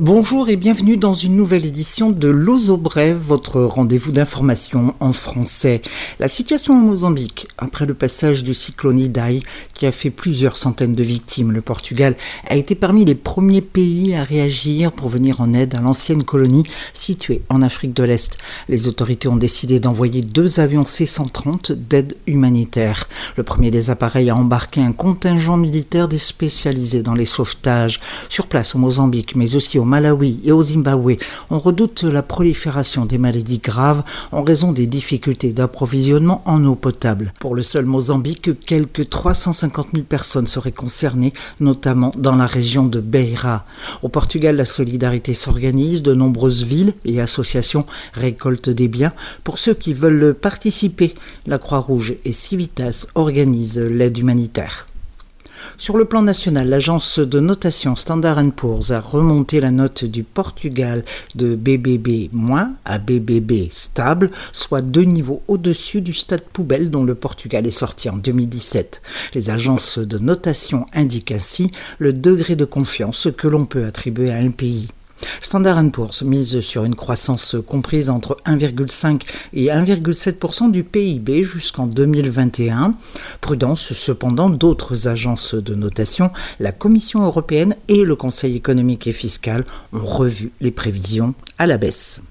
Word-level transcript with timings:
Bonjour 0.00 0.48
et 0.48 0.56
bienvenue 0.56 0.96
dans 0.96 1.12
une 1.12 1.36
nouvelle 1.36 1.66
édition 1.66 2.08
de 2.08 2.28
L'Ozo 2.28 2.78
Brève, 2.78 3.18
votre 3.18 3.60
rendez-vous 3.60 4.12
d'information 4.12 4.94
en 4.98 5.12
français. 5.12 5.82
La 6.18 6.26
situation 6.26 6.72
en 6.72 6.80
Mozambique, 6.80 7.48
après 7.58 7.84
le 7.84 7.92
passage 7.92 8.42
du 8.42 8.54
cyclone 8.54 8.98
Idai, 8.98 9.42
qui 9.74 9.84
a 9.84 9.92
fait 9.92 10.08
plusieurs 10.08 10.56
centaines 10.56 10.94
de 10.94 11.02
victimes, 11.02 11.52
le 11.52 11.60
Portugal 11.60 12.16
a 12.48 12.56
été 12.56 12.74
parmi 12.74 13.04
les 13.04 13.14
premiers 13.14 13.60
pays 13.60 14.14
à 14.14 14.22
réagir 14.22 14.90
pour 14.90 15.10
venir 15.10 15.42
en 15.42 15.52
aide 15.52 15.74
à 15.74 15.82
l'ancienne 15.82 16.24
colonie 16.24 16.64
située 16.94 17.42
en 17.50 17.60
Afrique 17.60 17.92
de 17.92 18.02
l'Est. 18.02 18.38
Les 18.70 18.88
autorités 18.88 19.28
ont 19.28 19.36
décidé 19.36 19.80
d'envoyer 19.80 20.22
deux 20.22 20.60
avions 20.60 20.86
C-130 20.86 21.74
d'aide 21.74 22.16
humanitaire. 22.26 23.06
Le 23.36 23.42
premier 23.42 23.70
des 23.70 23.90
appareils 23.90 24.30
a 24.30 24.36
embarqué 24.36 24.80
un 24.80 24.92
contingent 24.92 25.58
militaire 25.58 26.08
spécialisé 26.16 27.02
dans 27.02 27.12
les 27.12 27.26
sauvetages 27.26 28.00
sur 28.30 28.46
place 28.46 28.74
au 28.74 28.78
Mozambique, 28.78 29.36
mais 29.36 29.56
aussi 29.56 29.78
au 29.78 29.89
Malawi 29.90 30.38
et 30.44 30.52
au 30.52 30.62
Zimbabwe, 30.62 31.16
on 31.50 31.58
redoute 31.58 32.04
la 32.04 32.22
prolifération 32.22 33.06
des 33.06 33.18
maladies 33.18 33.58
graves 33.58 34.04
en 34.30 34.44
raison 34.44 34.70
des 34.70 34.86
difficultés 34.86 35.52
d'approvisionnement 35.52 36.42
en 36.44 36.64
eau 36.64 36.76
potable. 36.76 37.34
Pour 37.40 37.56
le 37.56 37.62
seul 37.62 37.86
Mozambique, 37.86 38.64
quelques 38.64 39.10
350 39.10 39.88
000 39.92 40.04
personnes 40.04 40.46
seraient 40.46 40.70
concernées, 40.70 41.32
notamment 41.58 42.12
dans 42.16 42.36
la 42.36 42.46
région 42.46 42.86
de 42.86 43.00
Beira. 43.00 43.66
Au 44.02 44.08
Portugal, 44.08 44.54
la 44.56 44.64
solidarité 44.64 45.34
s'organise, 45.34 46.04
de 46.04 46.14
nombreuses 46.14 46.64
villes 46.64 46.94
et 47.04 47.20
associations 47.20 47.84
récoltent 48.14 48.70
des 48.70 48.86
biens. 48.86 49.12
Pour 49.42 49.58
ceux 49.58 49.74
qui 49.74 49.92
veulent 49.92 50.34
participer, 50.34 51.14
la 51.46 51.58
Croix-Rouge 51.58 52.14
et 52.24 52.32
Civitas 52.32 53.08
organisent 53.16 53.80
l'aide 53.80 54.18
humanitaire. 54.18 54.86
Sur 55.76 55.96
le 55.96 56.04
plan 56.04 56.22
national, 56.22 56.68
l'agence 56.68 57.18
de 57.18 57.40
notation 57.40 57.96
Standard 57.96 58.42
Poor's 58.54 58.90
a 58.90 59.00
remonté 59.00 59.60
la 59.60 59.70
note 59.70 60.04
du 60.04 60.22
Portugal 60.22 61.04
de 61.34 61.56
BBB- 61.56 62.30
à 62.84 62.98
BBB 62.98 63.68
stable, 63.70 64.30
soit 64.52 64.82
deux 64.82 65.02
niveaux 65.02 65.42
au-dessus 65.48 66.00
du 66.00 66.12
stade 66.12 66.42
poubelle 66.52 66.90
dont 66.90 67.04
le 67.04 67.14
Portugal 67.14 67.66
est 67.66 67.70
sorti 67.70 68.08
en 68.08 68.16
2017. 68.16 69.02
Les 69.34 69.50
agences 69.50 69.98
de 69.98 70.18
notation 70.18 70.86
indiquent 70.92 71.32
ainsi 71.32 71.70
le 71.98 72.12
degré 72.12 72.56
de 72.56 72.64
confiance 72.64 73.28
que 73.36 73.48
l'on 73.48 73.64
peut 73.64 73.84
attribuer 73.84 74.30
à 74.30 74.36
un 74.36 74.50
pays. 74.50 74.88
Standard 75.40 75.82
Poor's 75.90 76.22
mise 76.22 76.60
sur 76.60 76.84
une 76.84 76.94
croissance 76.94 77.56
comprise 77.66 78.10
entre 78.10 78.36
1,5 78.46 79.22
et 79.52 79.66
1,7% 79.66 80.70
du 80.70 80.84
PIB 80.84 81.42
jusqu'en 81.42 81.86
2021. 81.86 82.94
Prudence 83.40 83.92
cependant 83.92 84.50
d'autres 84.50 85.08
agences 85.08 85.54
de 85.54 85.74
notation, 85.74 86.30
la 86.58 86.72
Commission 86.72 87.24
européenne 87.24 87.76
et 87.88 88.04
le 88.04 88.16
Conseil 88.16 88.56
économique 88.56 89.06
et 89.06 89.12
fiscal 89.12 89.64
ont 89.92 90.04
revu 90.04 90.52
les 90.60 90.70
prévisions 90.70 91.34
à 91.58 91.66
la 91.66 91.78
baisse. 91.78 92.22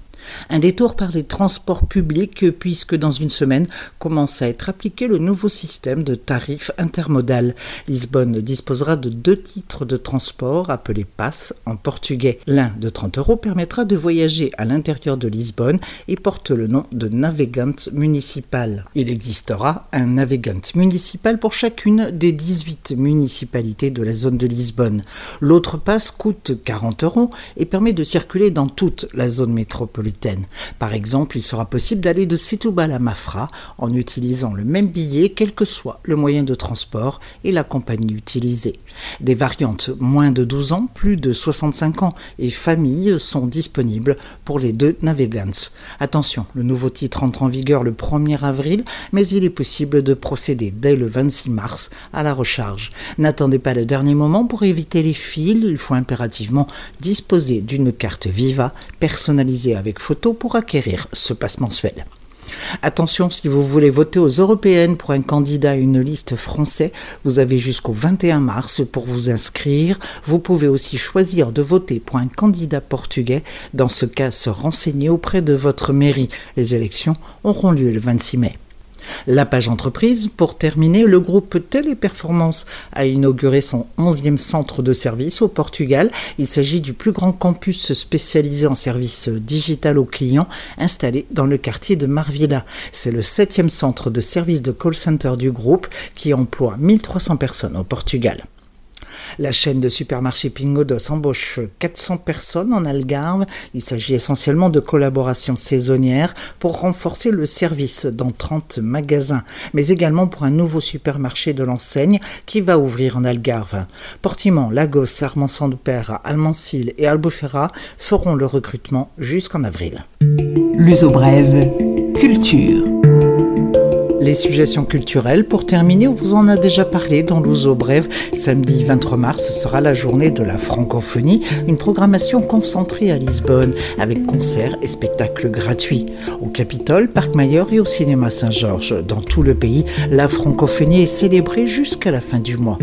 Un 0.48 0.58
détour 0.58 0.96
par 0.96 1.10
les 1.10 1.24
transports 1.24 1.86
publics 1.86 2.50
puisque 2.58 2.94
dans 2.94 3.10
une 3.10 3.30
semaine 3.30 3.66
commence 3.98 4.42
à 4.42 4.48
être 4.48 4.68
appliqué 4.68 5.06
le 5.06 5.18
nouveau 5.18 5.48
système 5.48 6.02
de 6.02 6.14
tarifs 6.14 6.70
intermodal. 6.78 7.54
Lisbonne 7.88 8.40
disposera 8.40 8.96
de 8.96 9.08
deux 9.08 9.40
titres 9.40 9.84
de 9.84 9.96
transport 9.96 10.70
appelés 10.70 11.04
PASS 11.04 11.54
en 11.66 11.76
portugais. 11.76 12.40
L'un 12.46 12.72
de 12.78 12.88
30 12.88 13.18
euros 13.18 13.36
permettra 13.36 13.84
de 13.84 13.96
voyager 13.96 14.52
à 14.58 14.64
l'intérieur 14.64 15.16
de 15.16 15.28
Lisbonne 15.28 15.78
et 16.08 16.16
porte 16.16 16.50
le 16.50 16.66
nom 16.66 16.84
de 16.92 17.08
Navegant 17.08 17.74
municipal. 17.92 18.84
Il 18.94 19.08
existera 19.08 19.88
un 19.92 20.06
Navegant 20.06 20.60
municipal 20.74 21.38
pour 21.38 21.52
chacune 21.52 22.10
des 22.12 22.32
18 22.32 22.94
municipalités 22.96 23.90
de 23.90 24.02
la 24.02 24.14
zone 24.14 24.36
de 24.36 24.46
Lisbonne. 24.46 25.02
L'autre 25.40 25.76
passe 25.76 26.10
coûte 26.10 26.52
40 26.64 27.04
euros 27.04 27.30
et 27.56 27.64
permet 27.64 27.92
de 27.92 28.04
circuler 28.04 28.50
dans 28.50 28.66
toute 28.66 29.06
la 29.14 29.28
zone 29.28 29.52
métropolitaine. 29.52 30.09
Par 30.78 30.94
exemple, 30.94 31.36
il 31.36 31.42
sera 31.42 31.64
possible 31.66 32.00
d'aller 32.00 32.26
de 32.26 32.36
Setúbal 32.36 32.92
à 32.92 32.98
Mafra 32.98 33.48
en 33.78 33.92
utilisant 33.94 34.54
le 34.54 34.64
même 34.64 34.88
billet, 34.88 35.30
quel 35.30 35.52
que 35.52 35.64
soit 35.64 36.00
le 36.04 36.16
moyen 36.16 36.42
de 36.42 36.54
transport 36.54 37.20
et 37.44 37.52
la 37.52 37.64
compagnie 37.64 38.12
utilisée. 38.14 38.80
Des 39.20 39.34
variantes 39.34 39.90
moins 39.98 40.30
de 40.30 40.44
12 40.44 40.72
ans, 40.72 40.88
plus 40.94 41.16
de 41.16 41.32
65 41.32 42.02
ans 42.02 42.14
et 42.38 42.50
familles 42.50 43.18
sont 43.18 43.46
disponibles 43.46 44.16
pour 44.44 44.58
les 44.58 44.72
deux 44.72 44.96
Navigants. 45.02 45.70
Attention, 45.98 46.46
le 46.54 46.62
nouveau 46.62 46.90
titre 46.90 47.22
entre 47.22 47.42
en 47.42 47.48
vigueur 47.48 47.82
le 47.82 47.92
1er 47.92 48.44
avril, 48.44 48.84
mais 49.12 49.26
il 49.26 49.44
est 49.44 49.50
possible 49.50 50.02
de 50.02 50.14
procéder 50.14 50.72
dès 50.74 50.96
le 50.96 51.06
26 51.06 51.50
mars 51.50 51.90
à 52.12 52.22
la 52.22 52.32
recharge. 52.32 52.90
N'attendez 53.18 53.58
pas 53.58 53.74
le 53.74 53.84
dernier 53.84 54.14
moment 54.14 54.46
pour 54.46 54.62
éviter 54.62 55.02
les 55.02 55.14
fils, 55.14 55.40
il 55.40 55.78
faut 55.78 55.94
impérativement 55.94 56.66
disposer 57.00 57.60
d'une 57.60 57.92
carte 57.92 58.26
Viva 58.26 58.74
personnalisée 58.98 59.76
avec 59.76 59.99
photo 60.00 60.32
pour 60.32 60.56
acquérir 60.56 61.06
ce 61.12 61.32
passe 61.32 61.60
mensuel. 61.60 62.04
Attention, 62.82 63.30
si 63.30 63.48
vous 63.48 63.62
voulez 63.62 63.90
voter 63.90 64.18
aux 64.18 64.28
européennes 64.28 64.96
pour 64.96 65.10
un 65.10 65.22
candidat 65.22 65.72
à 65.72 65.76
une 65.76 66.00
liste 66.00 66.36
français, 66.36 66.92
vous 67.24 67.38
avez 67.38 67.58
jusqu'au 67.58 67.92
21 67.92 68.40
mars 68.40 68.82
pour 68.90 69.06
vous 69.06 69.30
inscrire. 69.30 69.98
Vous 70.24 70.38
pouvez 70.38 70.68
aussi 70.68 70.98
choisir 70.98 71.52
de 71.52 71.62
voter 71.62 72.00
pour 72.00 72.16
un 72.16 72.28
candidat 72.28 72.80
portugais. 72.80 73.42
Dans 73.74 73.88
ce 73.88 74.06
cas, 74.06 74.30
se 74.30 74.50
renseigner 74.50 75.08
auprès 75.08 75.42
de 75.42 75.54
votre 75.54 75.92
mairie. 75.92 76.28
Les 76.56 76.74
élections 76.74 77.16
auront 77.44 77.70
lieu 77.70 77.90
le 77.90 78.00
26 78.00 78.36
mai. 78.38 78.54
La 79.26 79.46
page 79.46 79.68
entreprise, 79.68 80.28
pour 80.28 80.58
terminer, 80.58 81.04
le 81.04 81.20
groupe 81.20 81.58
Téléperformance 81.70 82.66
a 82.92 83.06
inauguré 83.06 83.60
son 83.60 83.86
11e 83.98 84.36
centre 84.36 84.82
de 84.82 84.92
service 84.92 85.42
au 85.42 85.48
Portugal. 85.48 86.10
Il 86.38 86.46
s'agit 86.46 86.80
du 86.80 86.92
plus 86.92 87.12
grand 87.12 87.32
campus 87.32 87.92
spécialisé 87.92 88.66
en 88.66 88.74
services 88.74 89.28
digital 89.28 89.98
aux 89.98 90.04
clients 90.04 90.48
installé 90.78 91.26
dans 91.30 91.46
le 91.46 91.58
quartier 91.58 91.96
de 91.96 92.06
Marvilla. 92.06 92.64
C'est 92.92 93.12
le 93.12 93.20
7e 93.20 93.68
centre 93.68 94.10
de 94.10 94.20
service 94.20 94.62
de 94.62 94.72
call 94.72 94.94
center 94.94 95.32
du 95.36 95.50
groupe 95.50 95.86
qui 96.14 96.34
emploie 96.34 96.76
1300 96.78 97.36
personnes 97.36 97.76
au 97.76 97.84
Portugal. 97.84 98.44
La 99.38 99.52
chaîne 99.52 99.80
de 99.80 99.88
supermarchés 99.88 100.50
Pingodos 100.50 101.10
embauche 101.10 101.60
400 101.78 102.18
personnes 102.18 102.72
en 102.72 102.84
Algarve. 102.84 103.46
Il 103.74 103.80
s'agit 103.80 104.14
essentiellement 104.14 104.70
de 104.70 104.80
collaborations 104.80 105.56
saisonnières 105.56 106.34
pour 106.58 106.80
renforcer 106.80 107.30
le 107.30 107.46
service 107.46 108.06
dans 108.06 108.30
30 108.30 108.78
magasins, 108.78 109.44
mais 109.72 109.88
également 109.88 110.26
pour 110.26 110.44
un 110.44 110.50
nouveau 110.50 110.80
supermarché 110.80 111.52
de 111.52 111.64
l'enseigne 111.64 112.20
qui 112.46 112.60
va 112.60 112.78
ouvrir 112.78 113.16
en 113.16 113.24
Algarve. 113.24 113.86
Portimont, 114.22 114.70
Lagos, 114.70 115.22
Armand-Sandpère, 115.22 116.20
Almancil 116.24 116.94
et 116.98 117.06
Albufera 117.06 117.72
feront 117.98 118.34
le 118.34 118.46
recrutement 118.46 119.10
jusqu'en 119.18 119.64
avril. 119.64 120.04
L'uso 120.76 121.10
brève, 121.10 121.70
culture. 122.14 122.99
Les 124.20 124.34
suggestions 124.34 124.84
culturelles, 124.84 125.46
pour 125.46 125.64
terminer, 125.64 126.06
on 126.06 126.12
vous 126.12 126.34
en 126.34 126.46
a 126.46 126.58
déjà 126.58 126.84
parlé 126.84 127.22
dans 127.22 127.40
l'Ouzo 127.40 127.74
Brève. 127.74 128.06
Samedi 128.34 128.84
23 128.84 129.16
mars 129.16 129.50
sera 129.50 129.80
la 129.80 129.94
journée 129.94 130.30
de 130.30 130.42
la 130.42 130.58
francophonie, 130.58 131.42
une 131.66 131.78
programmation 131.78 132.42
concentrée 132.42 133.10
à 133.10 133.16
Lisbonne, 133.16 133.72
avec 133.98 134.26
concerts 134.26 134.76
et 134.82 134.88
spectacles 134.88 135.50
gratuits. 135.50 136.04
Au 136.42 136.48
Capitole, 136.48 137.08
Parc 137.08 137.34
Mayor 137.34 137.72
et 137.72 137.80
au 137.80 137.86
Cinéma 137.86 138.28
Saint-Georges. 138.28 139.02
Dans 139.02 139.22
tout 139.22 139.42
le 139.42 139.54
pays, 139.54 139.86
la 140.10 140.28
francophonie 140.28 141.04
est 141.04 141.06
célébrée 141.06 141.66
jusqu'à 141.66 142.10
la 142.10 142.20
fin 142.20 142.40
du 142.40 142.58
mois. 142.58 142.76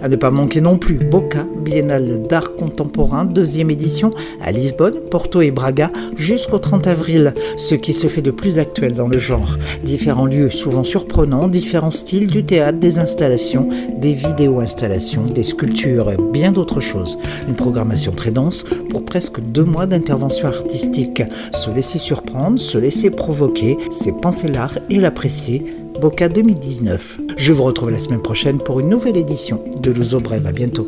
À 0.03 0.09
ne 0.09 0.17
pas 0.17 0.31
manquer 0.31 0.61
non 0.61 0.79
plus, 0.79 0.95
Boca, 0.97 1.47
Biennale 1.65 2.23
d'art 2.29 2.57
contemporain, 2.57 3.25
deuxième 3.25 3.71
édition, 3.71 4.13
à 4.43 4.53
Lisbonne, 4.53 5.01
Porto 5.11 5.41
et 5.41 5.51
Braga, 5.51 5.91
jusqu'au 6.17 6.59
30 6.59 6.87
avril, 6.87 7.35
ce 7.57 7.75
qui 7.75 7.93
se 7.93 8.07
fait 8.07 8.23
de 8.23 8.31
plus 8.31 8.59
actuel 8.59 8.95
dans 8.95 9.09
le 9.09 9.19
genre. 9.19 9.57
Différents 9.85 10.27
lieux 10.27 10.51
souvent 10.51 10.85
surprenants, 10.85 11.49
différents 11.49 11.91
styles, 11.91 12.31
du 12.31 12.45
théâtre, 12.45 12.79
des 12.79 12.99
installations, 12.99 13.69
des 13.99 14.13
vidéo-installations, 14.13 15.25
des 15.27 15.43
sculptures 15.43 16.11
et 16.11 16.17
bien 16.33 16.53
d'autres 16.53 16.81
choses. 16.81 17.19
Une 17.49 17.57
programmation 17.57 18.13
très 18.13 18.31
dense 18.31 18.65
pour 18.91 19.05
presque 19.05 19.41
deux 19.41 19.65
mois 19.65 19.87
d'intervention 19.87 20.49
artistique. 20.49 21.23
Se 21.53 21.71
laisser 21.71 21.99
surprendre, 21.99 22.59
se 22.59 22.79
laisser 22.79 23.11
provoquer, 23.11 23.79
c'est 23.91 24.21
penser 24.21 24.49
l'art 24.49 24.79
et 24.91 25.01
l'apprécier 25.01 25.65
Boca 26.01 26.29
2019. 26.29 27.19
Je 27.37 27.53
vous 27.53 27.63
retrouve 27.63 27.91
la 27.91 27.99
semaine 27.99 28.23
prochaine 28.23 28.59
pour 28.59 28.81
une 28.81 28.89
nouvelle 28.89 29.17
édition 29.17 29.63
de 29.81 29.91
L'Ouzo 29.91 30.21
Brève. 30.21 30.47
À 30.47 30.53
bientôt. 30.53 30.87